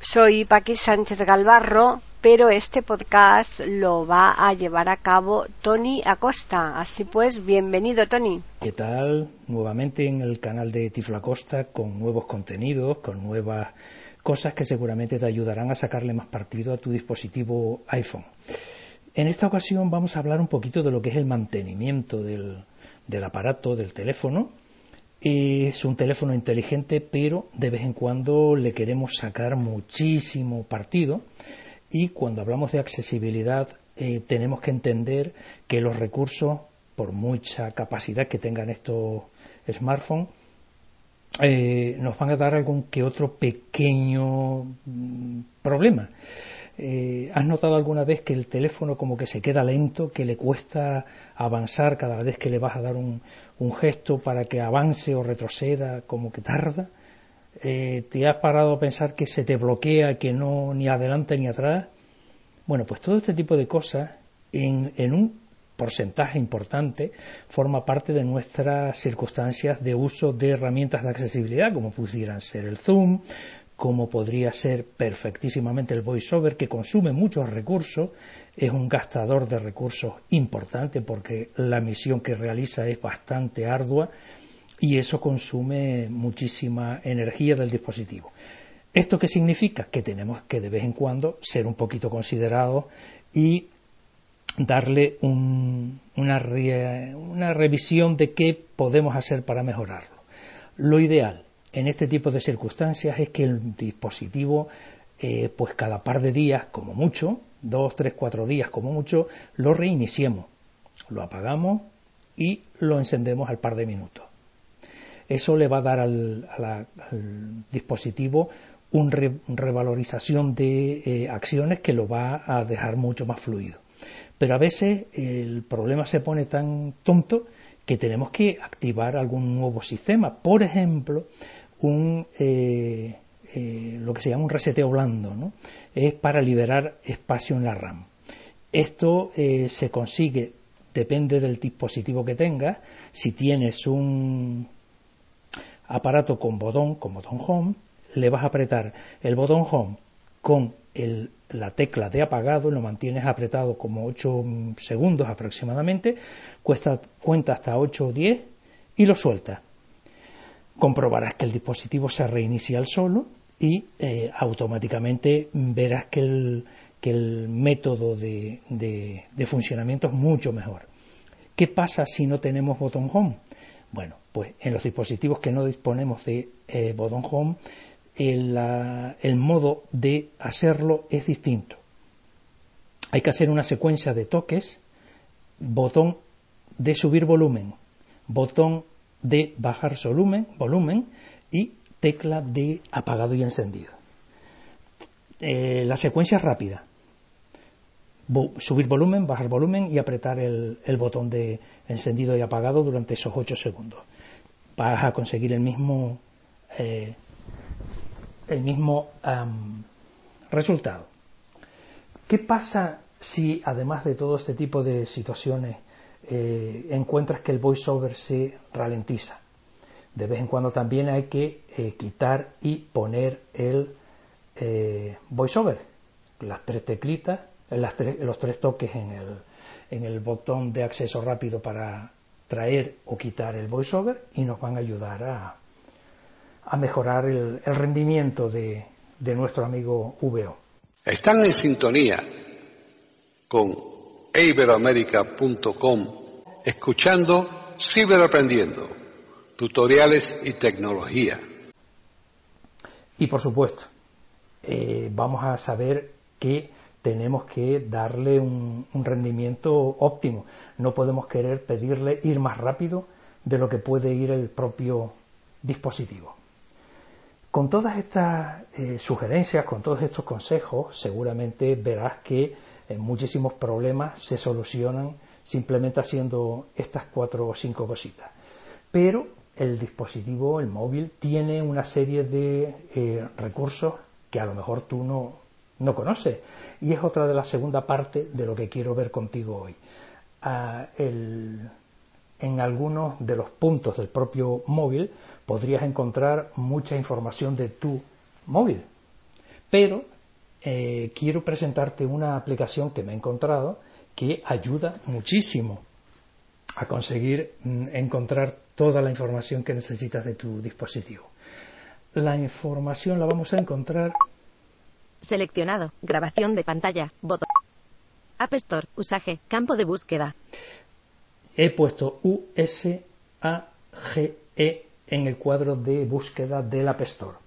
Soy 0.00 0.44
Paqui 0.44 0.74
Sánchez 0.74 1.20
Galvarro, 1.20 2.00
pero 2.28 2.50
este 2.50 2.82
podcast 2.82 3.60
lo 3.64 4.04
va 4.04 4.32
a 4.32 4.52
llevar 4.52 4.88
a 4.88 4.96
cabo 4.96 5.46
Tony 5.62 6.02
Acosta. 6.04 6.76
Así 6.76 7.04
pues, 7.04 7.46
bienvenido 7.46 8.08
Tony. 8.08 8.42
¿Qué 8.60 8.72
tal? 8.72 9.28
Nuevamente 9.46 10.08
en 10.08 10.22
el 10.22 10.40
canal 10.40 10.72
de 10.72 10.90
Tiflo 10.90 11.18
Acosta 11.18 11.66
con 11.66 12.00
nuevos 12.00 12.26
contenidos, 12.26 12.98
con 12.98 13.22
nuevas 13.22 13.68
cosas 14.24 14.54
que 14.54 14.64
seguramente 14.64 15.20
te 15.20 15.26
ayudarán 15.26 15.70
a 15.70 15.76
sacarle 15.76 16.14
más 16.14 16.26
partido 16.26 16.74
a 16.74 16.78
tu 16.78 16.90
dispositivo 16.90 17.82
iPhone. 17.86 18.24
En 19.14 19.28
esta 19.28 19.46
ocasión 19.46 19.88
vamos 19.88 20.16
a 20.16 20.18
hablar 20.18 20.40
un 20.40 20.48
poquito 20.48 20.82
de 20.82 20.90
lo 20.90 21.00
que 21.00 21.10
es 21.10 21.16
el 21.16 21.26
mantenimiento 21.26 22.24
del, 22.24 22.64
del 23.06 23.22
aparato, 23.22 23.76
del 23.76 23.92
teléfono. 23.92 24.50
Es 25.20 25.84
un 25.84 25.94
teléfono 25.94 26.34
inteligente, 26.34 27.00
pero 27.00 27.46
de 27.54 27.70
vez 27.70 27.82
en 27.82 27.92
cuando 27.92 28.56
le 28.56 28.72
queremos 28.72 29.14
sacar 29.14 29.54
muchísimo 29.54 30.64
partido 30.64 31.20
y 31.90 32.08
cuando 32.08 32.42
hablamos 32.42 32.72
de 32.72 32.78
accesibilidad 32.78 33.68
eh, 33.96 34.20
tenemos 34.20 34.60
que 34.60 34.70
entender 34.70 35.32
que 35.66 35.80
los 35.80 35.98
recursos, 35.98 36.60
por 36.96 37.12
mucha 37.12 37.70
capacidad 37.72 38.28
que 38.28 38.38
tengan 38.38 38.70
estos 38.70 39.22
smartphones, 39.70 40.28
eh, 41.42 41.96
nos 42.00 42.18
van 42.18 42.30
a 42.30 42.36
dar 42.36 42.54
algún 42.54 42.84
que 42.84 43.02
otro 43.02 43.34
pequeño 43.34 44.64
mm, 44.84 45.40
problema. 45.62 46.08
Eh, 46.78 47.30
¿Has 47.34 47.44
notado 47.46 47.74
alguna 47.74 48.04
vez 48.04 48.20
que 48.20 48.34
el 48.34 48.46
teléfono 48.46 48.96
como 48.96 49.16
que 49.16 49.26
se 49.26 49.40
queda 49.40 49.64
lento, 49.64 50.10
que 50.10 50.26
le 50.26 50.36
cuesta 50.36 51.06
avanzar 51.34 51.96
cada 51.96 52.22
vez 52.22 52.36
que 52.36 52.50
le 52.50 52.58
vas 52.58 52.76
a 52.76 52.82
dar 52.82 52.96
un, 52.96 53.22
un 53.58 53.74
gesto 53.74 54.18
para 54.18 54.44
que 54.44 54.60
avance 54.60 55.14
o 55.14 55.22
retroceda, 55.22 56.02
como 56.02 56.30
que 56.32 56.42
tarda? 56.42 56.90
Eh, 57.62 58.04
te 58.10 58.26
has 58.26 58.36
parado 58.36 58.74
a 58.74 58.80
pensar 58.80 59.14
que 59.14 59.26
se 59.26 59.44
te 59.44 59.56
bloquea, 59.56 60.18
que 60.18 60.32
no 60.32 60.74
ni 60.74 60.88
adelante 60.88 61.38
ni 61.38 61.46
atrás. 61.46 61.86
Bueno, 62.66 62.84
pues 62.84 63.00
todo 63.00 63.16
este 63.16 63.34
tipo 63.34 63.56
de 63.56 63.66
cosas 63.66 64.10
en, 64.52 64.92
en 64.96 65.14
un 65.14 65.40
porcentaje 65.76 66.38
importante 66.38 67.12
forma 67.48 67.84
parte 67.84 68.12
de 68.12 68.24
nuestras 68.24 68.98
circunstancias 68.98 69.82
de 69.82 69.94
uso 69.94 70.32
de 70.32 70.50
herramientas 70.50 71.02
de 71.02 71.10
accesibilidad, 71.10 71.72
como 71.72 71.92
pudieran 71.92 72.40
ser 72.40 72.64
el 72.64 72.78
Zoom, 72.78 73.20
como 73.76 74.08
podría 74.08 74.52
ser 74.52 74.84
perfectísimamente 74.84 75.92
el 75.92 76.00
VoiceOver, 76.00 76.56
que 76.56 76.68
consume 76.68 77.12
muchos 77.12 77.48
recursos, 77.48 78.10
es 78.56 78.70
un 78.70 78.88
gastador 78.88 79.46
de 79.46 79.58
recursos 79.58 80.14
importante 80.30 81.02
porque 81.02 81.50
la 81.56 81.80
misión 81.80 82.20
que 82.20 82.34
realiza 82.34 82.88
es 82.88 83.00
bastante 83.00 83.66
ardua 83.66 84.10
y 84.78 84.98
eso 84.98 85.20
consume 85.20 86.08
muchísima 86.08 87.00
energía 87.02 87.54
del 87.54 87.70
dispositivo. 87.70 88.32
¿Esto 88.92 89.18
qué 89.18 89.28
significa? 89.28 89.88
Que 89.90 90.02
tenemos 90.02 90.42
que 90.42 90.60
de 90.60 90.70
vez 90.70 90.84
en 90.84 90.92
cuando 90.92 91.38
ser 91.42 91.66
un 91.66 91.74
poquito 91.74 92.08
considerados 92.08 92.86
y 93.32 93.68
darle 94.58 95.18
una, 95.20 96.38
revisión 96.38 98.16
de 98.16 98.32
qué 98.32 98.58
podemos 98.76 99.14
hacer 99.14 99.44
para 99.44 99.62
mejorarlo. 99.62 100.16
Lo 100.76 100.98
ideal 100.98 101.44
en 101.72 101.88
este 101.88 102.06
tipo 102.06 102.30
de 102.30 102.40
circunstancias 102.40 103.18
es 103.18 103.28
que 103.30 103.44
el 103.44 103.76
dispositivo, 103.76 104.68
eh, 105.18 105.50
pues 105.54 105.74
cada 105.74 106.02
par 106.02 106.22
de 106.22 106.32
días, 106.32 106.66
como 106.66 106.94
mucho, 106.94 107.40
dos, 107.60 107.94
tres, 107.94 108.14
cuatro 108.14 108.46
días 108.46 108.70
como 108.70 108.92
mucho, 108.92 109.28
lo 109.56 109.74
reiniciemos, 109.74 110.46
lo 111.10 111.22
apagamos 111.22 111.82
y 112.36 112.62
lo 112.78 112.98
encendemos 112.98 113.48
al 113.50 113.58
par 113.58 113.74
de 113.76 113.86
minutos. 113.86 114.24
Eso 115.28 115.56
le 115.56 115.68
va 115.68 115.78
a 115.78 115.82
dar 115.82 116.00
al, 116.00 116.86
dispositivo 117.70 118.48
una 118.92 119.10
revalorización 119.48 120.54
de 120.54 121.02
eh, 121.04 121.28
acciones 121.28 121.80
que 121.80 121.92
lo 121.92 122.06
va 122.06 122.44
a 122.46 122.64
dejar 122.64 122.96
mucho 122.96 123.26
más 123.26 123.40
fluido. 123.40 123.78
Pero 124.38 124.54
a 124.54 124.58
veces 124.58 125.06
el 125.12 125.64
problema 125.64 126.06
se 126.06 126.20
pone 126.20 126.44
tan 126.44 126.92
tonto 127.02 127.46
que 127.84 127.96
tenemos 127.96 128.30
que 128.30 128.58
activar 128.62 129.16
algún 129.16 129.56
nuevo 129.56 129.82
sistema. 129.82 130.34
Por 130.34 130.62
ejemplo, 130.62 131.26
un, 131.80 132.26
eh, 132.38 133.16
eh, 133.54 133.98
lo 134.00 134.14
que 134.14 134.22
se 134.22 134.30
llama 134.30 134.44
un 134.44 134.50
reseteo 134.50 134.90
blando, 134.90 135.34
¿no? 135.34 135.52
es 135.94 136.14
para 136.14 136.40
liberar 136.40 136.98
espacio 137.04 137.56
en 137.56 137.64
la 137.64 137.74
RAM. 137.74 138.06
Esto 138.72 139.30
se 139.34 139.90
consigue, 139.90 140.52
depende 140.92 141.40
del 141.40 141.58
dispositivo 141.58 142.24
que 142.24 142.34
tengas. 142.34 142.78
Si 143.10 143.32
tienes 143.32 143.86
un, 143.86 144.68
aparato 145.88 146.38
con 146.38 146.58
botón, 146.58 146.96
con 146.96 147.14
botón 147.14 147.38
home, 147.46 147.74
le 148.14 148.30
vas 148.30 148.42
a 148.42 148.46
apretar 148.46 148.92
el 149.22 149.36
botón 149.36 149.64
home 149.70 149.96
con 150.40 150.74
la 151.50 151.70
tecla 151.70 152.08
de 152.08 152.22
apagado, 152.22 152.70
lo 152.70 152.80
mantienes 152.80 153.24
apretado 153.24 153.76
como 153.76 154.06
8 154.06 154.44
segundos 154.78 155.28
aproximadamente, 155.28 156.16
cuenta 156.62 157.52
hasta 157.52 157.76
8 157.76 158.06
o 158.06 158.12
10 158.12 158.40
y 158.96 159.06
lo 159.06 159.14
sueltas. 159.14 159.60
Comprobarás 160.78 161.34
que 161.34 161.44
el 161.44 161.52
dispositivo 161.52 162.08
se 162.08 162.26
reinicia 162.26 162.78
al 162.78 162.86
solo 162.86 163.26
y 163.58 163.86
eh, 163.98 164.30
automáticamente 164.36 165.48
verás 165.52 166.06
que 166.06 166.20
el, 166.20 166.64
método 167.48 168.16
de, 168.16 168.60
de 168.68 169.46
funcionamiento 169.46 170.08
es 170.08 170.12
mucho 170.12 170.52
mejor. 170.52 170.88
¿Qué 171.54 171.68
pasa 171.68 172.04
si 172.04 172.26
no 172.26 172.40
tenemos 172.40 172.78
botón 172.78 173.08
home? 173.12 173.36
Bueno, 173.92 174.16
pues 174.36 174.52
en 174.60 174.74
los 174.74 174.82
dispositivos 174.82 175.38
que 175.38 175.50
no 175.50 175.64
disponemos 175.64 176.26
de 176.26 176.50
eh, 176.68 176.94
home, 176.98 177.54
el, 178.16 179.36
modo 179.36 179.82
de 179.92 180.28
hacerlo 180.38 181.06
es 181.08 181.24
distinto. 181.24 181.76
Hay 183.12 183.22
que 183.22 183.30
hacer 183.30 183.48
una 183.48 183.62
secuencia 183.62 184.12
de 184.12 184.26
toques, 184.26 184.78
botón 185.58 186.18
de 186.76 186.94
subir 186.94 187.24
volumen, 187.24 187.72
botón 188.26 188.84
de 189.22 189.54
bajar 189.56 189.96
volumen, 190.04 190.46
volumen 190.58 191.06
y 191.50 191.72
tecla 192.00 192.42
de 192.42 192.82
apagado 192.90 193.32
y 193.32 193.42
encendido. 193.42 193.92
Eh, 195.40 195.86
la 195.86 195.96
secuencia 195.96 196.36
es 196.36 196.42
rápida 196.42 196.84
subir 198.58 198.88
volumen, 198.88 199.26
bajar 199.26 199.48
volumen 199.48 199.88
y 199.90 199.98
apretar 199.98 200.38
el, 200.40 200.96
botón 200.98 201.30
de 201.30 201.60
encendido 201.88 202.36
y 202.36 202.40
apagado 202.40 202.82
durante 202.82 203.14
esos 203.14 203.32
8 203.34 203.54
segundos. 203.54 204.00
Vas 204.76 205.04
a 205.04 205.12
conseguir 205.12 205.52
el 205.52 205.60
mismo, 205.60 206.18
eh, 206.78 207.14
el 208.48 208.60
mismo 208.60 209.10
resultado. 210.50 211.06
¿Qué 212.28 212.38
pasa 212.38 213.00
si, 213.20 213.62
además 213.64 214.04
de 214.04 214.14
todo 214.14 214.36
este 214.36 214.54
tipo 214.54 214.82
de 214.82 215.06
situaciones, 215.06 215.76
eh, 216.28 216.88
encuentras 216.90 217.40
que 217.40 217.52
el 217.52 217.58
voiceover 217.58 218.14
se 218.14 218.58
ralentiza? 218.72 219.40
De 220.14 220.26
vez 220.26 220.40
en 220.40 220.46
cuando 220.46 220.70
también 220.70 221.08
hay 221.08 221.24
que 221.24 221.62
eh, 221.76 221.94
quitar 221.98 222.54
y 222.60 222.76
poner 222.76 223.42
el 223.54 223.94
voiceover, 225.28 225.78
las 226.40 226.64
tres 226.64 226.82
teclitas 226.82 227.40
los 227.70 228.38
tres 228.38 228.60
toques 228.60 228.94
en 228.94 229.10
el, 229.12 229.38
en 229.90 230.04
el 230.04 230.20
botón 230.20 230.72
de 230.72 230.84
acceso 230.84 231.20
rápido 231.20 231.60
para 231.60 232.12
traer 232.48 232.96
o 233.06 233.16
quitar 233.16 233.54
el 233.56 233.68
voiceover 233.68 234.26
y 234.34 234.42
nos 234.42 234.60
van 234.60 234.76
a 234.76 234.80
ayudar 234.80 235.22
a, 235.24 235.56
a 236.64 236.76
mejorar 236.76 237.26
el, 237.26 237.60
el 237.64 237.74
rendimiento 237.74 238.48
de, 238.48 238.86
de, 239.18 239.34
nuestro 239.34 239.64
amigo 239.64 240.16
VO. 240.20 240.56
Están 241.04 241.44
en 241.44 241.52
sintonía 241.52 242.22
con 243.48 243.74
iberoamerica.com 244.34 246.26
escuchando 246.64 247.48
Ciberaprendiendo, 247.78 248.88
tutoriales 249.54 250.36
y 250.42 250.54
tecnología. 250.54 251.38
Y 253.18 253.26
por 253.26 253.40
supuesto, 253.40 253.84
eh, 254.62 255.10
vamos 255.12 255.44
a 255.44 255.56
saber 255.58 256.12
que 256.38 256.70
tenemos 257.06 257.44
que 257.44 257.78
darle 257.78 258.40
un, 258.40 258.84
rendimiento 258.92 259.72
óptimo. 259.72 260.44
No 260.76 260.92
podemos 260.92 261.28
querer 261.28 261.64
pedirle 261.64 262.18
ir 262.24 262.40
más 262.40 262.58
rápido 262.58 263.06
de 263.44 263.58
lo 263.58 263.68
que 263.68 263.78
puede 263.78 264.12
ir 264.12 264.32
el 264.32 264.48
propio 264.50 265.12
dispositivo. 265.62 266.34
Con 267.52 267.70
todas 267.70 267.96
estas 267.96 268.64
eh, 268.76 268.98
sugerencias, 268.98 269.64
con 269.64 269.82
todos 269.82 270.02
estos 270.02 270.24
consejos, 270.24 270.98
seguramente 270.98 271.76
verás 271.76 272.14
que 272.24 272.56
eh, 272.88 272.98
muchísimos 272.98 273.52
problemas 273.52 274.20
se 274.20 274.36
solucionan 274.36 275.14
simplemente 275.44 276.00
haciendo 276.00 276.66
estas 276.74 277.04
cuatro 277.04 277.46
o 277.46 277.54
cinco 277.54 277.86
cositas. 277.86 278.28
Pero 278.90 279.28
el 279.54 279.78
dispositivo, 279.78 280.58
el 280.58 280.66
móvil, 280.66 281.12
tiene 281.20 281.62
una 281.62 281.84
serie 281.84 282.24
de 282.24 282.74
eh, 282.96 283.28
recursos 283.36 283.94
que 284.28 284.40
a 284.40 284.46
lo 284.46 284.54
mejor 284.54 284.80
tú 284.80 285.04
no, 285.04 285.45
no 285.78 285.94
conoces. 285.94 286.38
Y 286.80 286.92
es 286.92 287.02
otra 287.02 287.26
de 287.26 287.34
la 287.34 287.44
segunda 287.44 287.86
parte 287.86 288.28
de 288.32 288.46
lo 288.46 288.54
que 288.54 288.68
quiero 288.68 288.94
ver 288.94 289.10
contigo 289.10 289.62
hoy. 289.62 289.74
Ah, 290.42 290.86
en 290.98 292.60
algunos 292.60 293.14
de 293.18 293.36
los 293.36 293.50
puntos 293.50 293.96
del 293.96 294.08
propio 294.08 294.62
móvil 294.66 295.10
podrías 295.44 295.82
encontrar 295.82 296.50
mucha 296.56 296.96
información 296.96 297.56
de 297.56 297.68
tu 297.68 298.00
móvil. 298.46 298.82
Pero 299.70 300.04
eh, 300.62 301.12
quiero 301.14 301.44
presentarte 301.44 302.04
una 302.04 302.36
aplicación 302.36 302.90
que 302.90 303.02
me 303.02 303.12
he 303.12 303.16
encontrado 303.16 303.78
que 304.14 304.42
ayuda 304.44 305.00
muchísimo 305.06 305.80
a 306.76 306.86
conseguir 306.86 307.54
mm, 307.62 307.88
encontrar 307.92 308.56
toda 308.74 309.00
la 309.00 309.10
información 309.10 309.62
que 309.62 309.74
necesitas 309.74 310.24
de 310.24 310.34
tu 310.34 310.60
dispositivo. 310.60 311.24
La 312.14 312.36
información 312.36 313.18
la 313.18 313.26
vamos 313.26 313.52
a 313.52 313.58
encontrar. 313.58 314.12
Seleccionado. 315.26 315.92
Grabación 316.02 316.54
de 316.54 316.62
pantalla. 316.62 317.12
Botón. 317.20 317.48
App 318.38 318.54
Store. 318.54 318.86
Usaje. 318.94 319.40
Campo 319.48 319.74
de 319.76 319.84
búsqueda. 319.84 320.36
He 321.56 321.70
puesto 321.70 322.20
U-S-A-G-E 322.22 323.02
en 325.08 325.26
el 325.26 325.36
cuadro 325.36 325.74
de 325.74 326.04
búsqueda 326.04 326.62
del 326.62 326.86
App 326.86 327.00
Store. 327.00 327.38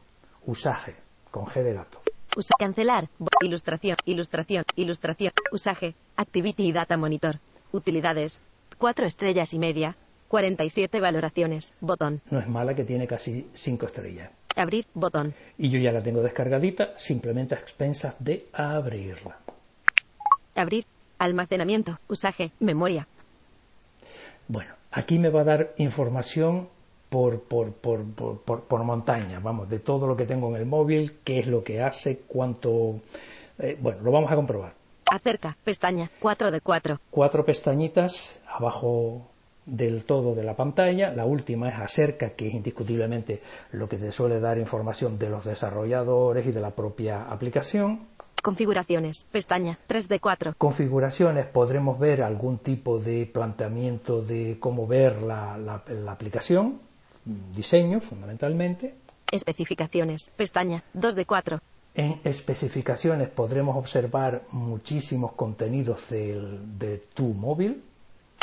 Usaje. 0.46 0.96
Con 1.32 1.46
G 1.46 1.64
de 1.64 1.74
gato. 1.74 2.02
Usa 2.36 2.54
cancelar. 2.60 3.08
Ilustración. 3.42 3.96
Ilustración. 4.04 4.66
Ilustración. 4.76 5.32
Usaje. 5.54 5.96
Activity 6.18 6.68
y 6.68 6.74
Data 6.74 6.98
Monitor. 6.98 7.40
Utilidades. 7.72 8.42
4 8.78 9.08
estrellas 9.08 9.54
y 9.54 9.60
media. 9.60 9.96
47 10.28 11.00
valoraciones. 11.00 11.74
Botón. 11.80 12.22
No 12.30 12.40
es 12.40 12.48
mala 12.50 12.76
que 12.76 12.84
tiene 12.84 13.08
casi 13.08 13.50
5 13.54 13.86
estrellas. 13.86 14.32
Abrir. 14.60 14.86
Botón. 14.94 15.34
Y 15.58 15.70
yo 15.70 15.80
ya 15.80 15.92
la 15.92 16.04
tengo 16.04 16.22
descargadita, 16.22 16.94
simplemente 16.98 17.56
a 17.56 17.60
expensas 17.60 18.16
de 18.20 18.48
abrirla. 18.54 19.38
Abrir. 20.56 20.86
Almacenamiento. 21.18 22.00
Usaje. 22.08 22.52
Memoria. 22.60 23.08
Bueno, 24.48 24.74
aquí 24.92 25.20
me 25.20 25.30
va 25.30 25.42
a 25.42 25.44
dar 25.46 25.74
información 25.78 26.68
por, 27.10 27.42
por, 27.42 27.74
por, 27.74 28.04
por, 28.42 28.84
montaña, 28.84 29.40
vamos, 29.40 29.70
de 29.70 29.80
todo 29.80 30.08
lo 30.08 30.16
que 30.16 30.26
tengo 30.26 30.50
en 30.50 30.62
el 30.62 30.66
móvil, 30.66 31.20
qué 31.24 31.40
es 31.40 31.48
lo 31.48 31.64
que 31.64 31.82
hace, 31.82 32.20
cuánto... 32.28 33.00
Eh, 33.58 33.78
bueno, 33.80 34.02
lo 34.02 34.12
vamos 34.12 34.32
a 34.32 34.36
comprobar. 34.36 34.74
Acerca, 35.12 35.58
pestaña, 35.64 36.12
4 36.20 36.52
de 36.52 36.62
4. 36.62 37.00
Cuatro 37.10 37.44
pestañitas 37.44 38.40
abajo 38.48 39.28
del 39.70 40.04
todo 40.04 40.36
de 40.36 40.44
la 40.44 40.56
pantalla. 40.56 41.12
La 41.12 41.26
última 41.26 41.70
es 41.70 41.76
acerca, 41.76 42.32
que 42.32 42.48
es 42.48 42.54
indiscutiblemente 42.54 43.42
lo 43.72 43.88
que 43.88 43.98
te 43.98 44.12
suele 44.12 44.40
dar 44.40 44.58
información 44.58 45.18
de 45.18 45.30
los 45.30 45.46
desarrolladores 45.46 46.46
y 46.46 46.52
de 46.52 46.62
la 46.62 46.72
propia 46.72 47.30
aplicación. 47.30 48.08
Configuraciones, 48.42 49.26
pestaña 49.32 49.80
3 49.88 50.08
de 50.08 50.20
4. 50.20 50.56
Configuraciones, 50.58 51.46
podremos 51.46 52.00
ver 52.00 52.22
algún 52.22 52.60
tipo 52.60 53.00
de 53.00 53.26
planteamiento 53.26 54.22
de 54.22 54.58
cómo 54.60 54.88
ver 54.88 55.22
la, 55.22 55.58
la 55.58 56.12
aplicación, 56.12 56.80
diseño 57.54 58.00
fundamentalmente. 58.00 58.96
Especificaciones, 59.32 60.32
pestaña 60.36 60.84
2 60.94 61.16
de 61.16 61.26
4. 61.26 61.60
En 61.96 62.22
especificaciones 62.24 63.28
podremos 63.30 63.76
observar 63.76 64.44
muchísimos 64.52 65.34
contenidos 65.34 66.02
de 66.10 67.02
tu 67.14 67.26
móvil, 67.34 67.84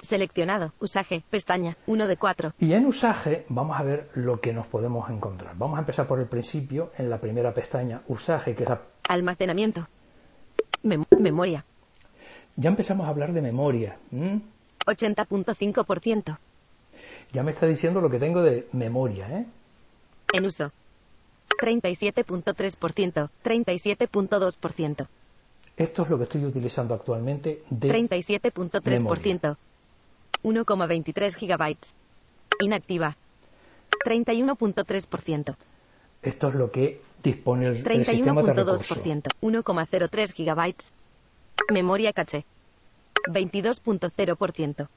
Seleccionado. 0.03 0.73
Usaje. 0.81 1.23
Pestaña. 1.31 1.77
1 1.87 2.07
de 2.07 2.17
4. 2.17 2.55
Y 2.59 2.73
en 2.73 2.87
usaje 2.87 3.45
vamos 3.49 3.79
a 3.79 3.83
ver 3.83 4.11
lo 4.15 4.41
que 4.41 4.53
nos 4.53 4.67
podemos 4.67 5.11
encontrar. 5.11 5.57
Vamos 5.57 5.77
a 5.77 5.81
empezar 5.81 6.07
por 6.07 6.21
el 6.21 6.27
principio, 6.27 6.93
en 6.99 7.11
la 7.11 7.21
primera 7.21 7.53
pestaña. 7.53 8.03
Usaje, 8.09 8.55
que 8.55 8.63
es 8.65 8.69
la... 8.69 8.81
Almacenamiento. 9.09 9.87
memoria. 10.83 11.65
Ya 12.57 12.71
empezamos 12.71 13.07
a 13.07 13.11
hablar 13.11 13.33
de 13.33 13.43
memoria. 13.43 13.99
80.5%. 14.87 16.39
Ya 17.33 17.43
me 17.43 17.51
está 17.51 17.67
diciendo 17.67 18.01
lo 18.01 18.09
que 18.09 18.19
tengo 18.19 18.43
de 18.43 18.69
memoria, 18.73 19.29
¿eh? 19.31 19.47
En 20.33 20.47
uso. 20.47 20.73
37.3%, 21.61 23.29
37.2%. 23.45 25.07
Esto 25.77 26.03
es 26.03 26.09
lo 26.09 26.17
que 26.17 26.25
estoy 26.25 26.45
utilizando 26.45 26.95
actualmente 26.95 27.63
de 27.69 27.91
37.3%. 27.91 29.57
1,23 30.47 31.35
gigabytes. 31.35 31.95
Inactiva. 32.61 33.17
31.3%. 34.05 35.57
Esto 36.23 36.49
es 36.49 36.55
lo 36.55 36.71
que 36.71 37.01
dispone 37.23 37.67
el, 37.67 37.85
el 37.87 38.05
sistema 38.07 38.43
de 38.43 38.53
recursos. 38.53 38.97
1,03 38.97 40.33
gigabytes. 40.33 40.93
Memoria 41.73 42.13
caché. 42.13 42.45
22.0%. 43.29 44.89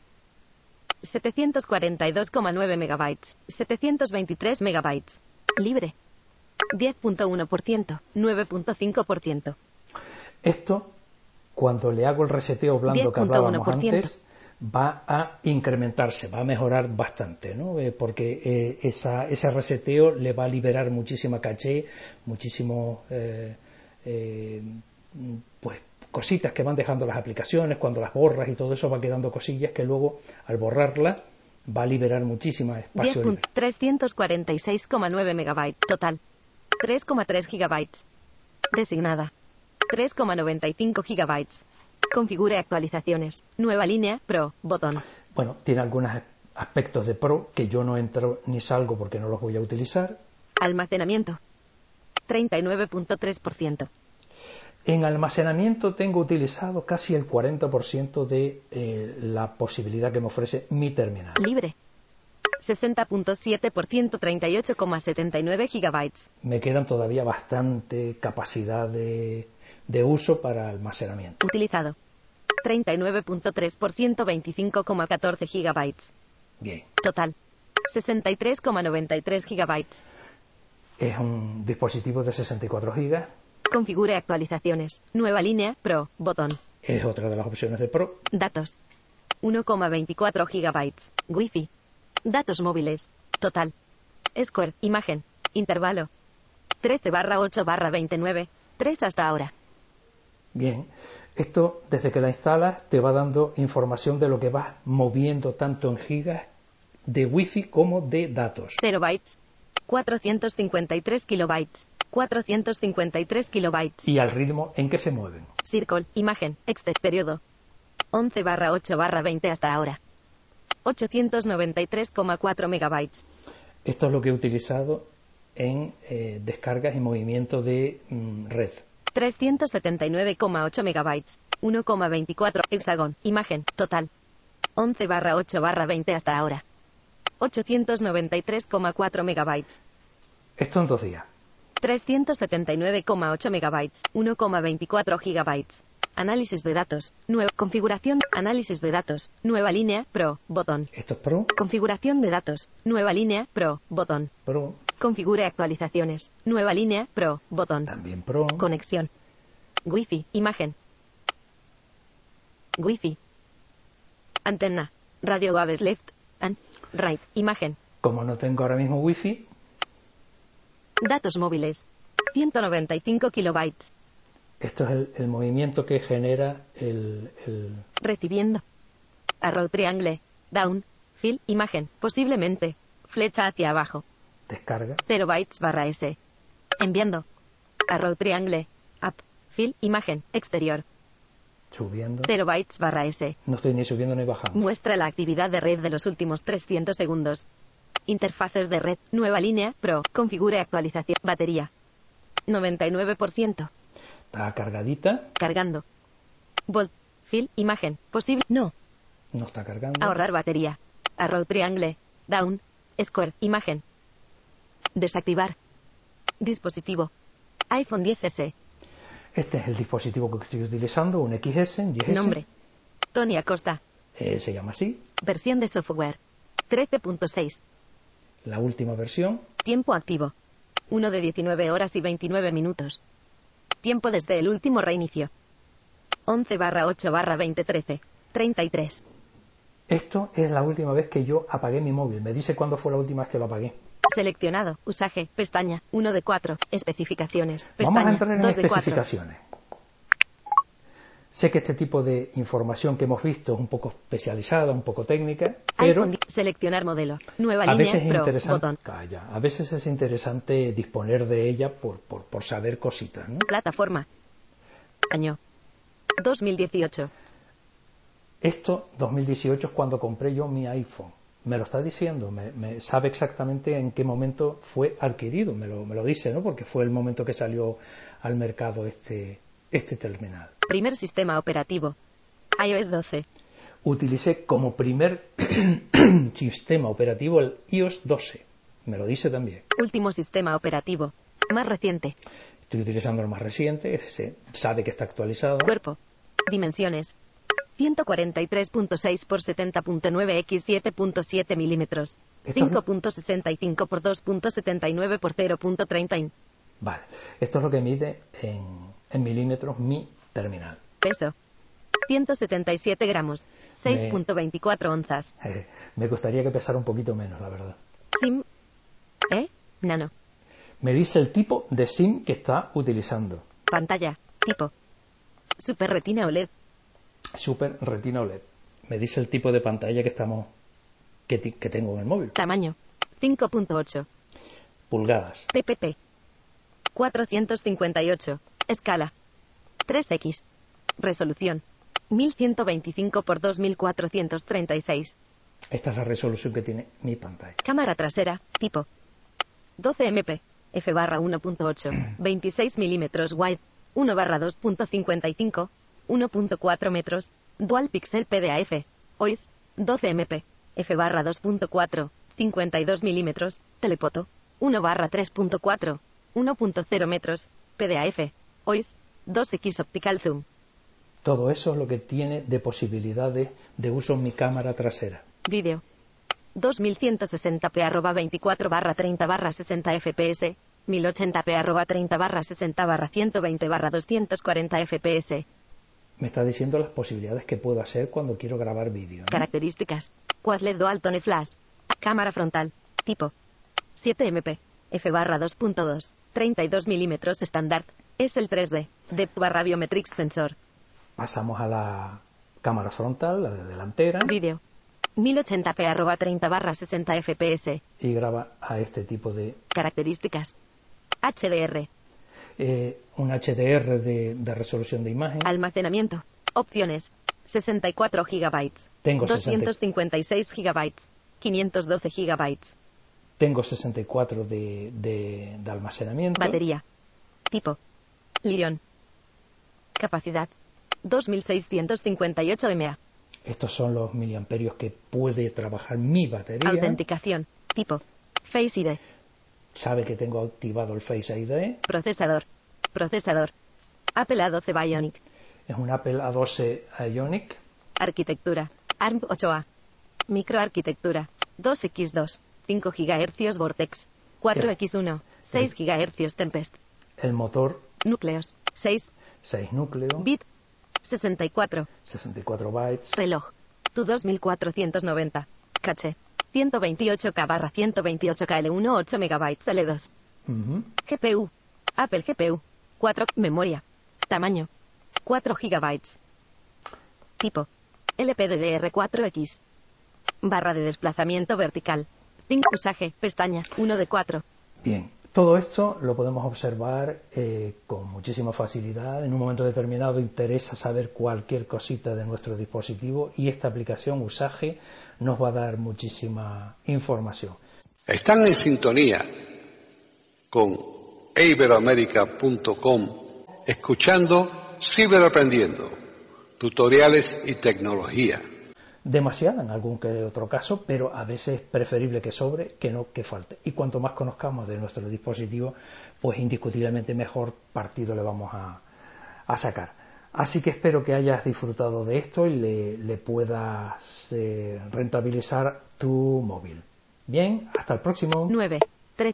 742,9 1.01 2.77
megabytes. 2.77 3.35
723 3.47 4.61
megabytes. 4.61 5.19
Libre. 5.57 5.95
10.1%. 6.73 7.99
9.5%. 8.13 9.55
Esto, 10.43 10.91
cuando 11.55 11.91
le 11.91 12.05
hago 12.05 12.23
el 12.23 12.29
reseteo 12.29 12.79
blando 12.79 13.11
que 13.11 13.19
hablábamos 13.19 13.67
antes, 13.67 14.21
va 14.61 15.03
a 15.07 15.39
incrementarse, 15.43 16.27
va 16.27 16.41
a 16.41 16.43
mejorar 16.43 16.93
bastante, 16.93 17.55
¿no? 17.55 17.79
Eh, 17.79 17.91
porque 17.91 18.41
eh, 18.43 18.77
ese 18.83 19.51
reseteo 19.51 20.11
le 20.11 20.33
va 20.33 20.43
a 20.45 20.47
liberar 20.47 20.91
muchísima 20.91 21.39
caché, 21.39 21.85
muchísimo, 22.25 23.03
eh, 23.09 23.55
pues, 25.59 25.79
cositas 26.11 26.51
que 26.51 26.63
van 26.63 26.75
dejando 26.75 27.05
las 27.05 27.15
aplicaciones, 27.15 27.77
cuando 27.77 28.01
las 28.01 28.13
borras 28.13 28.49
y 28.49 28.55
todo 28.55 28.73
eso 28.73 28.89
va 28.89 28.99
quedando 28.99 29.31
cosillas 29.31 29.71
que 29.71 29.85
luego, 29.85 30.19
al 30.47 30.57
borrarla, 30.57 31.23
va 31.75 31.83
a 31.83 31.85
liberar 31.85 32.25
muchísimo 32.25 32.75
espacio. 32.75 33.23
346,9 33.23 35.35
megabytes 35.35 35.79
total. 35.87 36.19
3,3 36.81 37.45
gigabytes. 37.45 38.05
Designada. 38.75 39.31
3,95 39.91 41.03
gigabytes. 41.03 41.63
Configure 42.13 42.57
actualizaciones. 42.57 43.43
Nueva 43.57 43.85
línea 43.85 44.19
Pro. 44.25 44.53
Botón. 44.61 44.95
Bueno, 45.35 45.55
tiene 45.63 45.81
algunos 45.81 46.11
aspectos 46.55 47.07
de 47.07 47.15
Pro 47.15 47.51
que 47.53 47.67
yo 47.67 47.83
no 47.83 47.97
entro 47.97 48.41
ni 48.45 48.59
salgo 48.59 48.97
porque 48.97 49.19
no 49.19 49.29
los 49.29 49.39
voy 49.39 49.55
a 49.55 49.61
utilizar. 49.61 50.17
Almacenamiento. 50.59 51.39
39.3%. 52.27 53.87
En 54.85 55.05
almacenamiento 55.05 55.93
tengo 55.93 56.19
utilizado 56.19 56.85
casi 56.85 57.13
el 57.13 57.27
40% 57.27 58.25
de 58.25 58.61
eh, 58.71 59.17
la 59.21 59.53
posibilidad 59.53 60.11
que 60.11 60.19
me 60.19 60.27
ofrece 60.27 60.65
mi 60.69 60.91
terminal. 60.91 61.33
Libre. 61.43 61.75
60.7%, 62.59 64.19
38,79 64.19 65.67
gigabytes. 65.67 66.27
Me 66.41 66.59
quedan 66.59 66.85
todavía 66.85 67.23
bastante 67.23 68.17
capacidad 68.19 68.87
de 68.89 69.47
de 69.87 70.03
uso 70.03 70.41
para 70.41 70.69
almacenamiento. 70.69 71.45
Utilizado. 71.45 71.95
39.3%, 72.63 74.25
25,14 74.25 75.47
gigabytes. 75.47 76.09
Bien. 76.59 76.83
Total. 77.01 77.33
63,93 77.93 79.45
gigabytes. 79.45 80.03
Es 80.99 81.17
un 81.17 81.65
dispositivo 81.65 82.23
de 82.23 82.33
64 82.33 82.93
gigas. 82.93 83.27
Configure 83.71 84.15
actualizaciones. 84.15 85.01
Nueva 85.13 85.41
línea 85.41 85.75
Pro. 85.81 86.09
Botón. 86.17 86.49
Es 86.83 87.05
otra 87.05 87.29
de 87.29 87.35
las 87.35 87.47
opciones 87.47 87.79
de 87.79 87.87
Pro. 87.87 88.15
Datos. 88.31 88.77
1,24 89.41 90.45
gigabytes. 90.47 91.09
Wi-Fi. 91.29 91.69
Datos 92.23 92.61
móviles. 92.61 93.09
Total. 93.39 93.73
Square. 94.43 94.73
Imagen. 94.81 95.23
Intervalo. 95.53 96.09
13 96.81 97.11
barra 97.11 97.39
8 97.39 97.63
barra 97.63 97.89
29. 97.89 98.49
3 98.77 99.03
hasta 99.03 99.27
ahora. 99.27 99.53
Bien, 100.59 100.85
esto 101.37 101.81
desde 101.89 102.11
que 102.11 102.19
la 102.19 102.27
instalas 102.27 102.83
te 102.89 102.99
va 102.99 103.13
dando 103.13 103.53
información 103.55 104.19
de 104.19 104.27
lo 104.27 104.41
que 104.41 104.49
vas 104.49 104.73
moviendo 104.83 105.53
tanto 105.53 105.89
en 105.89 105.95
gigas 105.95 106.41
de 107.05 107.25
wifi 107.25 107.63
como 107.63 108.01
de 108.01 108.27
datos. 108.27 108.75
bytes 108.81 109.37
453 109.85 111.23
kilobytes. 111.23 111.87
453 112.11 113.47
kilobytes. 113.47 114.05
y 114.05 114.19
al 114.19 114.31
ritmo 114.31 114.73
en 114.75 114.89
que 114.89 114.97
se 114.97 115.11
mueven. 115.11 115.45
Circle, 115.63 116.05
imagen, 116.13 116.57
exter, 116.67 116.95
periodo. 117.01 117.39
11 118.11 118.43
barra 118.43 118.73
8 118.73 118.97
barra 118.97 119.21
20 119.21 119.49
hasta 119.49 119.73
ahora. 119.73 120.01
893,4 120.83 122.67
megabytes. 122.67 123.23
Esto 123.85 124.07
es 124.07 124.11
lo 124.11 124.19
que 124.19 124.27
he 124.27 124.33
utilizado 124.33 125.07
en 125.55 125.93
eh, 126.09 126.41
descargas 126.43 126.97
y 126.97 126.99
movimiento 126.99 127.61
de 127.61 128.01
mm, 128.09 128.47
red. 128.47 128.71
379,8 129.13 130.83
megabytes. 130.83 131.39
1,24 131.61 132.61
hexagon, 132.69 133.15
imagen, 133.23 133.63
total. 133.75 134.09
11 134.75 135.07
barra 135.07 135.35
8 135.35 135.59
barra 135.59 135.85
20 135.85 136.15
hasta 136.15 136.37
ahora. 136.37 136.63
893,4 137.39 139.23
megabytes. 139.23 139.81
Esto 140.57 140.81
en 140.81 140.87
dos 140.87 141.01
días. 141.01 141.23
379,8 141.81 143.49
megabytes, 143.49 144.01
1,24 144.13 145.17
gigabytes. 145.19 145.81
Análisis 146.15 146.63
de 146.63 146.73
datos, 146.73 147.13
nueva 147.27 147.49
configuración, 147.55 148.19
análisis 148.33 148.81
de 148.81 148.91
datos, 148.91 149.31
nueva 149.41 149.71
línea, 149.71 150.05
Pro, 150.11 150.39
botón. 150.49 150.89
Esto 150.91 151.13
es 151.13 151.19
Pro, 151.21 151.45
Configuración 151.57 152.19
de 152.19 152.29
datos, 152.29 152.67
nueva 152.83 153.13
línea, 153.13 153.47
Pro, 153.53 153.81
botón. 153.89 154.29
Pro, 154.43 154.75
Configure 154.99 155.45
actualizaciones, 155.45 156.31
nueva 156.45 156.73
línea, 156.73 157.07
Pro, 157.13 157.41
botón. 157.49 157.85
también 157.85 158.21
Pro. 158.21 158.47
Conexión. 158.57 159.09
Wi-Fi, 159.85 160.25
imagen. 160.33 160.75
Wi-Fi. 162.77 163.17
Antena. 164.43 164.91
Radio 165.21 165.53
waves 165.53 165.81
left 165.81 166.11
and 166.39 166.57
right, 166.93 167.19
imagen. 167.33 167.75
Como 168.01 168.23
no 168.23 168.37
tengo 168.37 168.63
ahora 168.63 168.75
mismo 168.77 168.99
Wi-Fi, 169.01 169.45
Datos 171.07 171.37
móviles. 171.37 171.85
195 172.33 173.31
kilobytes. 173.31 173.91
esto 174.59 174.83
es 174.83 174.91
el, 174.91 175.13
el 175.15 175.27
movimiento 175.27 175.85
que 175.85 175.99
genera 176.01 176.61
el, 176.75 177.31
el- 177.47 177.73
Recibiendo. 178.01 178.61
Arrow 179.41 179.69
triangle. 179.69 180.19
Down. 180.51 180.83
Fill. 181.15 181.39
Imagen. 181.47 181.87
Posiblemente. 182.01 182.75
Flecha 183.07 183.47
hacia 183.47 183.69
abajo. 183.71 184.03
Descarga. 184.49 184.95
0 185.07 185.25
bytes 185.25 185.59
barra 185.59 185.87
S. 185.87 186.17
Enviando. 186.79 187.25
Arrow 187.87 188.15
triangle. 188.15 188.67
Up. 189.01 189.15
Fill. 189.49 189.75
Imagen. 189.81 190.23
Exterior. 190.33 190.83
Subiendo. 191.71 192.23
0 192.25 192.45
bytes 192.45 192.79
barra 192.79 193.05
S. 193.05 193.37
No 193.45 193.55
estoy 193.55 193.73
ni 193.73 193.85
subiendo 193.85 194.15
ni 194.15 194.25
bajando. 194.25 194.59
Muestra 194.59 194.97
la 194.97 195.05
actividad 195.05 195.49
de 195.49 195.59
red 195.59 195.79
de 195.79 195.89
los 195.89 196.05
últimos 196.05 196.43
300 196.43 196.97
segundos. 196.97 197.47
Interfaces 198.05 198.69
de 198.69 198.79
red. 198.79 198.97
Nueva 199.11 199.39
línea. 199.39 199.75
Pro. 199.79 200.01
Configure 200.13 200.59
actualización. 200.59 201.17
Batería. 201.23 201.71
99%. 202.47 203.69
Está 204.25 204.53
cargadita, 204.53 205.27
Cargando. 205.33 205.83
Volt. 206.67 206.91
Fill. 207.23 207.49
Imagen. 207.55 207.97
Posible. 208.11 208.43
No. 208.49 208.73
no 209.33 209.45
está 209.45 209.63
cargando. 209.63 210.03
Ahorrar 210.03 210.31
batería. 210.31 210.79
Arrow 211.17 211.45
triangle. 211.45 211.97
Down. 212.27 212.61
Square. 213.03 213.33
Imagen. 213.39 213.83
Desactivar. 214.95 215.55
Dispositivo. 216.39 217.11
iPhone 217.69 218.03
10S. 218.03 218.53
Este 219.35 219.57
es 219.57 219.67
el 219.67 219.75
dispositivo 219.77 220.29
que 220.31 220.43
estoy 220.43 220.63
utilizando, 220.63 221.19
un 221.19 221.33
XS, 221.33 221.79
un 221.79 221.95
10S. 221.95 222.15
Nombre. 222.15 222.45
Tony 223.11 223.37
Acosta. 223.37 223.81
Eh, 224.17 224.39
se 224.39 224.53
llama 224.53 224.71
así. 224.71 225.01
Versión 225.23 225.59
de 225.59 225.67
software. 225.67 226.17
13.6. 226.69 227.61
La 228.45 228.59
última 228.59 228.93
versión, 228.93 229.41
Tiempo 229.63 229.93
activo. 229.93 230.33
1 230.89 231.11
de 231.11 231.21
19 231.21 231.71
horas 231.71 231.95
y 231.95 232.01
29 232.01 232.51
minutos. 232.51 233.01
Tiempo 233.81 234.09
desde 234.11 234.39
el 234.39 234.49
último 234.49 234.81
reinicio. 234.81 235.29
11 236.25 236.57
barra 236.57 236.87
8 236.87 237.11
barra 237.11 237.37
2013. 237.37 238.01
33. 238.31 239.03
Esto 239.87 240.29
es 240.35 240.51
la 240.51 240.61
última 240.63 240.93
vez 240.93 241.09
que 241.09 241.25
yo 241.25 241.45
apagué 241.49 241.81
mi 241.81 241.91
móvil. 241.91 242.21
Me 242.21 242.33
dice 242.33 242.55
cuándo 242.55 242.77
fue 242.77 242.91
la 242.91 242.97
última 242.97 243.23
vez 243.23 243.31
que 243.31 243.39
lo 243.39 243.45
apagué. 243.45 243.73
Seleccionado. 244.13 244.77
Usaje. 244.85 245.29
Pestaña. 245.35 245.81
1 245.91 246.13
de 246.13 246.21
4. 246.21 246.57
Especificaciones. 246.71 247.67
Vamos 247.67 247.77
Pestaña. 247.77 248.07
a 248.09 248.11
entrar 248.11 248.31
en 248.31 248.41
2 248.41 248.47
de 248.55 248.61
4. 248.61 248.67
especificaciones. 248.67 249.37
Sé 251.31 251.51
que 251.51 251.59
este 251.59 251.75
tipo 251.75 252.01
de 252.01 252.31
información 252.37 252.97
que 252.97 253.03
hemos 253.03 253.21
visto 253.21 253.53
es 253.53 253.59
un 253.59 253.67
poco 253.67 253.89
especializada, 253.89 254.71
un 254.71 254.81
poco 254.81 255.05
técnica, 255.05 255.57
pero 255.77 256.03
iPhone 256.03 256.17
seleccionar 256.27 256.85
modelo. 256.85 257.19
Nueva 257.37 257.63
a 257.63 257.67
línea. 257.67 257.77
veces 257.77 258.01
es 258.01 258.09
Pro. 258.09 258.17
interesante. 258.19 258.65
Botón. 258.65 258.79
Calla. 258.81 259.27
a 259.31 259.39
veces 259.39 259.71
es 259.71 259.85
interesante 259.85 260.73
disponer 260.73 261.27
de 261.27 261.47
ella 261.47 261.71
por, 261.71 261.99
por, 261.99 262.23
por 262.23 262.43
saber 262.43 262.79
cositas. 262.79 263.29
¿no? 263.29 263.37
Plataforma. 263.47 264.07
Año. 265.11 265.37
2018. 266.23 267.09
Esto, 268.41 268.89
2018, 268.97 269.67
es 269.67 269.73
cuando 269.73 269.99
compré 269.99 270.33
yo 270.33 270.47
mi 270.47 270.65
iPhone. 270.65 271.11
Me 271.45 271.57
lo 271.57 271.63
está 271.63 271.81
diciendo, 271.81 272.31
me, 272.31 272.51
me 272.51 272.81
sabe 272.81 273.07
exactamente 273.07 273.77
en 273.77 273.91
qué 273.91 274.03
momento 274.03 274.59
fue 274.61 274.97
adquirido, 274.99 275.53
me 275.53 275.67
lo, 275.67 275.85
me 275.85 275.95
lo 275.95 276.03
dice, 276.03 276.33
¿no? 276.33 276.43
Porque 276.43 276.65
fue 276.65 276.83
el 276.83 276.89
momento 276.89 277.23
que 277.23 277.33
salió 277.33 277.77
al 278.21 278.35
mercado 278.35 278.85
este, 278.85 279.39
este 279.71 279.95
terminal. 279.95 280.49
Primer 280.67 280.95
sistema 280.95 281.39
operativo. 281.39 281.95
iOS 282.63 282.89
12. 282.89 283.25
Utilicé 283.83 284.43
como 284.45 284.75
primer 284.75 285.29
sistema 286.33 286.89
operativo 286.89 287.39
el 287.39 287.55
iOS 287.69 288.01
12. 288.03 288.45
Me 288.85 288.97
lo 288.97 289.05
dice 289.05 289.29
también. 289.29 289.63
Último 289.77 290.11
sistema 290.11 290.55
operativo. 290.55 291.13
Más 291.51 291.65
reciente. 291.65 292.15
Estoy 292.63 292.81
utilizando 292.81 293.21
el 293.21 293.27
más 293.27 293.41
reciente, 293.41 293.97
se 293.97 294.35
sabe 294.51 294.83
que 294.83 294.91
está 294.91 295.05
actualizado. 295.05 295.57
Cuerpo. 295.59 295.97
Dimensiones. 296.51 297.15
143.6 297.79 299.25
por 299.25 299.41
70.9 299.41 300.37
x 300.39 300.67
7.7 300.67 301.55
milímetros. 301.55 302.17
Esto 302.43 302.65
es- 302.65 302.71
5.65 302.71 303.87
por 303.87 304.01
2.79 304.01 305.19
por 305.19 305.33
0.30. 305.33 306.29
Vale, 306.81 307.03
esto 307.39 307.57
es 307.59 307.63
lo 307.63 307.69
que 307.69 307.81
mide 307.81 308.21
en, 308.41 308.65
en 309.09 309.23
milímetros 309.23 309.79
mi 309.79 310.07
terminal. 310.33 310.77
Peso. 310.99 311.33
177 312.07 313.05
gramos. 313.05 313.45
6.24 313.83 314.89
onzas. 314.89 315.33
Eh, 315.43 315.67
me 315.95 316.07
gustaría 316.07 316.43
que 316.43 316.49
pesara 316.51 316.77
un 316.77 316.83
poquito 316.83 317.13
menos, 317.15 317.39
la 317.39 317.49
verdad. 317.49 317.75
SIM. 318.19 318.43
¿Eh? 319.31 319.47
Nano. 319.81 320.09
Me 320.81 320.93
dice 320.93 321.19
el 321.19 321.31
tipo 321.31 321.67
de 321.69 321.85
SIM 321.87 322.23
que 322.23 322.31
está 322.33 322.71
utilizando. 322.73 323.43
Pantalla. 323.69 324.17
Tipo. 324.45 324.71
Super 325.57 325.89
Retina 325.91 326.25
OLED. 326.25 326.49
Super 327.35 327.77
Retina 327.81 328.21
OLED. 328.21 328.41
Me 328.89 328.97
dice 328.97 329.19
el 329.19 329.29
tipo 329.29 329.51
de 329.51 329.61
pantalla 329.61 330.01
que 330.01 330.09
estamos 330.09 330.45
que, 331.27 331.39
que 331.39 331.69
tengo 331.69 331.93
en 331.93 331.99
el 331.99 332.05
móvil. 332.05 332.31
Tamaño. 332.31 332.75
5.8. 333.21 334.05
Pulgadas. 334.89 335.45
PPP. 335.53 335.95
458. 336.93 338.39
Escala. 338.67 339.13
3X. 339.87 340.41
Resolución. 340.97 341.61
1125 342.09 343.21
por 343.21 343.39
2436. 343.39 345.17
Esta 345.69 345.91
es 345.91 345.97
la 345.97 346.03
resolución 346.03 346.53
que 346.53 346.61
tiene 346.61 346.87
mi 347.03 347.15
pantalla. 347.15 347.55
Cámara 347.63 347.95
trasera. 347.95 348.41
Tipo. 348.59 348.87
12 349.77 350.07
MP. 350.07 350.41
F 350.73 350.93
barra 350.93 351.19
1.8. 351.19 352.15
26 352.17 352.77
milímetros 352.79 353.33
wide. 353.33 353.59
1 353.95 354.15
barra 354.15 354.39
2.55. 354.39 355.69
1.4 356.09 356.89
metros. 356.89 357.29
Dual 357.59 357.89
pixel 357.89 358.25
PDAF. 358.25 358.85
OIS. 359.19 359.47
12 359.77 360.09
MP. 360.09 360.43
F 360.75 360.95
barra 360.95 361.23
2.4. 361.23 362.09
52 362.35 363.03
milímetros. 363.03 363.59
Telepoto. 363.79 364.27
1 364.59 364.81
barra 364.81 365.09
3.4. 365.09 365.99
1.0 366.35 367.05
metros. 367.07 367.47
PDAF. 367.77 368.31
OIS. 368.65 368.95
2X 369.27 369.79
optical 369.79 370.19
zoom. 370.19 370.43
Todo 371.21 371.51
eso 371.51 371.73
es 371.73 371.77
lo 371.77 371.87
que 371.87 371.99
tiene 371.99 372.41
de 372.41 372.59
posibilidades 372.59 373.49
de 373.77 373.91
uso 373.91 374.13
en 374.13 374.23
mi 374.23 374.31
cámara 374.31 374.73
trasera. 374.73 375.21
Vídeo. 375.49 375.83
2160p 376.55 377.81
arroba 377.83 378.13
24 378.13 378.69
barra 378.69 378.95
30 378.95 379.27
barra 379.27 379.51
60 379.51 379.99
fps. 379.99 380.55
1080p 380.87 381.55
arroba 381.55 381.85
30 381.85 382.17
barra 382.17 382.41
60 382.41 382.85
barra 382.85 383.07
120 383.07 383.67
barra 383.67 383.89
240 383.91 384.85
fps. 384.87 385.45
Me 386.19 386.27
está 386.27 386.43
diciendo 386.43 386.77
las 386.79 386.89
posibilidades 386.89 387.45
que 387.45 387.57
puedo 387.57 387.81
hacer 387.81 388.09
cuando 388.09 388.37
quiero 388.37 388.57
grabar 388.57 388.89
vídeo. 388.91 389.19
¿no? 389.21 389.25
Características. 389.31 390.11
Quad 390.41 390.61
LED 390.61 390.77
Dual 390.77 391.01
Tone 391.01 391.21
Flash. 391.21 391.51
Cámara 391.99 392.31
frontal. 392.31 392.71
Tipo. 393.05 393.31
7 393.93 394.27
MP. 394.27 394.59
F 394.91 395.11
barra 395.11 395.39
2.2. 395.39 396.13
32 396.33 396.87
milímetros 396.87 397.41
estándar. 397.41 397.85
Es 398.17 398.35
el 398.37 398.49
3D. 398.49 398.87
Depth 399.11 399.37
barra 399.39 399.63
Biometrics 399.63 400.11
Sensor. 400.11 400.55
Pasamos 401.15 401.59
a 401.59 401.67
la 401.67 402.19
cámara 402.61 402.89
frontal, 402.91 403.43
la 403.43 403.51
de 403.51 403.63
delantera, 403.65 404.19
Vídeo. 404.25 404.59
1080p 405.15 405.85
arroba 405.85 406.15
30 406.17 406.47
barra 406.47 406.73
60 406.73 407.13
fps. 407.21 407.81
y 407.99 408.13
graba 408.13 408.49
a 408.61 408.79
este 408.79 409.03
tipo 409.03 409.33
de... 409.33 409.55
Características. 409.69 410.55
HDR. 411.21 411.87
Eh, 412.59 412.97
un 413.17 413.29
HDR 413.29 413.99
de, 414.01 414.35
de 414.35 414.55
resolución 414.55 415.03
de 415.03 415.11
imagen. 415.11 415.39
Almacenamiento. 415.45 416.23
Opciones. 416.53 417.11
64 417.45 418.23
gigabytes. 418.25 418.91
Tengo 419.01 419.27
60. 419.27 419.65
256 419.65 420.51
gigabytes. 420.51 421.09
512 421.39 422.09
gigabytes. 422.09 422.73
Tengo 423.37 423.63
64 423.63 424.43
de, 424.43 424.91
de, 424.93 425.55
de 425.57 425.71
almacenamiento. 425.71 426.39
Batería. 426.39 426.83
Tipo. 427.49 427.77
Lirion. 428.43 428.79
Capacidad. 429.93 430.49
2658 431.03 432.75
mAh. 432.75 432.97
Estos 433.45 433.73
son 433.73 433.93
los 433.93 434.13
miliamperios 434.13 434.75
que 434.75 434.91
puede 434.91 435.49
trabajar 435.49 435.97
mi 435.97 436.27
batería. 436.27 436.69
Autenticación. 436.69 437.47
Tipo. 437.73 437.99
Face 438.43 438.81
ID. 438.81 438.97
Sabe 439.73 440.03
que 440.03 440.15
tengo 440.15 440.41
activado 440.41 440.93
el 440.93 441.01
Face 441.01 441.37
ID. 441.37 441.77
Procesador. 441.87 442.43
Procesador. 442.93 443.51
Apple 444.15 444.43
A12 444.43 444.73
Bionic. 444.73 445.15
Es 445.67 445.77
un 445.77 445.89
Apple 445.89 446.15
A12 446.15 446.81
Ionic. 447.13 447.55
Arquitectura. 447.99 448.71
ARM 448.97 449.21
8A. 449.21 449.65
Microarquitectura. 450.27 451.29
2X2. 451.61 452.39
5 452.67 452.91
GHz 452.91 453.57
Vortex. 453.57 454.07
4X1. 454.41 455.21
6 455.43 455.75
GHz 455.75 456.35
Tempest. 456.35 456.75
El 457.17 457.33
motor, 457.33 457.81
Núcleos. 458.05 458.55
6. 458.73 459.11
6 459.41 459.73
núcleos, 459.73 460.23
Bit. 460.23 460.43
64. 461.01 461.87
64 462.03 462.71
bytes. 462.71 463.11
Reloj. 463.15 463.51
Tu 463.93 464.05
2490. 464.05 465.47
Caché. 465.81 466.15
128K 466.53 467.47
barra 467.47 467.71
128K 467.71 468.63
L1 468.63 468.89
8 468.89 469.17
MB 469.17 469.43
L2. 469.65 470.09
Ujú. 470.47 470.83
GPU. 471.07 471.49
Apple 471.95 472.23
GPU. 472.27 472.61
4. 472.97 473.25
Memoria. 473.35 473.83
Tamaño. 474.27 474.67
4 475.23 475.55
GB. 475.55 476.01
Tipo. 477.37 477.67
LPDDR4X. 478.17 479.59
Barra 480.41 480.73
de 480.73 480.81
desplazamiento 480.81 481.55
vertical. 481.57 482.07
5 482.47 482.69
usaje. 482.73 483.13
Pestaña. 483.19 483.61
1 483.77 483.97
de 483.97 484.07
4. 484.07 484.43
Bien, 484.83 485.11
todo 485.31 485.57
esto 485.57 485.97
lo 486.01 486.15
podemos 486.15 486.45
observar 486.45 487.21
eh, 487.35 487.75
con 487.85 488.09
muchísima 488.09 488.51
facilidad. 488.51 489.23
En 489.23 489.33
un 489.33 489.39
momento 489.39 489.63
determinado 489.63 490.19
interesa 490.19 490.75
saber 490.75 491.11
cualquier 491.11 491.67
cosita 491.67 492.15
de 492.15 492.25
nuestro 492.25 492.57
dispositivo 492.57 493.31
y 493.37 493.47
esta 493.47 493.67
aplicación 493.67 494.21
Usage 494.21 494.79
nos 495.19 495.41
va 495.41 495.49
a 495.49 495.53
dar 495.53 495.77
muchísima 495.77 496.75
información. 496.85 497.55
Están 498.05 498.47
en 498.47 498.55
sintonía 498.55 499.23
con 500.49 500.75
iberoamerica.com 501.35 503.09
escuchando 503.67 504.51
Ciberaprendiendo, 504.81 505.91
tutoriales 506.57 507.37
y 507.45 507.55
tecnología. 507.55 508.41
Demasiada 509.03 509.63
en 509.63 509.69
algún 509.69 509.97
que 509.97 510.23
otro 510.23 510.47
caso, 510.47 510.83
pero 510.85 511.15
a 511.15 511.23
veces 511.23 511.55
es 511.55 511.61
preferible 511.61 512.21
que 512.21 512.31
sobre 512.31 512.75
que 512.75 512.91
no 512.91 513.07
que 513.13 513.23
falte. 513.23 513.57
Y 513.63 513.71
cuanto 513.71 513.99
más 513.99 514.11
conozcamos 514.13 514.67
de 514.67 514.77
nuestro 514.77 515.07
dispositivo, 515.07 515.73
pues 516.21 516.39
indiscutiblemente 516.39 517.13
mejor 517.13 517.53
partido 517.73 518.13
le 518.15 518.21
vamos 518.21 518.53
a, 518.53 518.81
a 519.47 519.57
sacar. 519.57 519.93
Así 520.33 520.61
que 520.61 520.69
espero 520.69 521.03
que 521.03 521.13
hayas 521.13 521.43
disfrutado 521.43 522.05
de 522.05 522.17
esto 522.17 522.45
y 522.45 522.55
le, 522.55 522.97
le 522.97 523.17
puedas 523.17 524.31
eh, 524.31 524.79
rentabilizar 524.91 525.81
tu 525.97 526.43
móvil. 526.45 526.81
Bien, 527.25 527.69
hasta 527.77 527.95
el 527.95 527.99
próximo. 527.99 528.47
9. 528.49 528.79
3. 529.15 529.33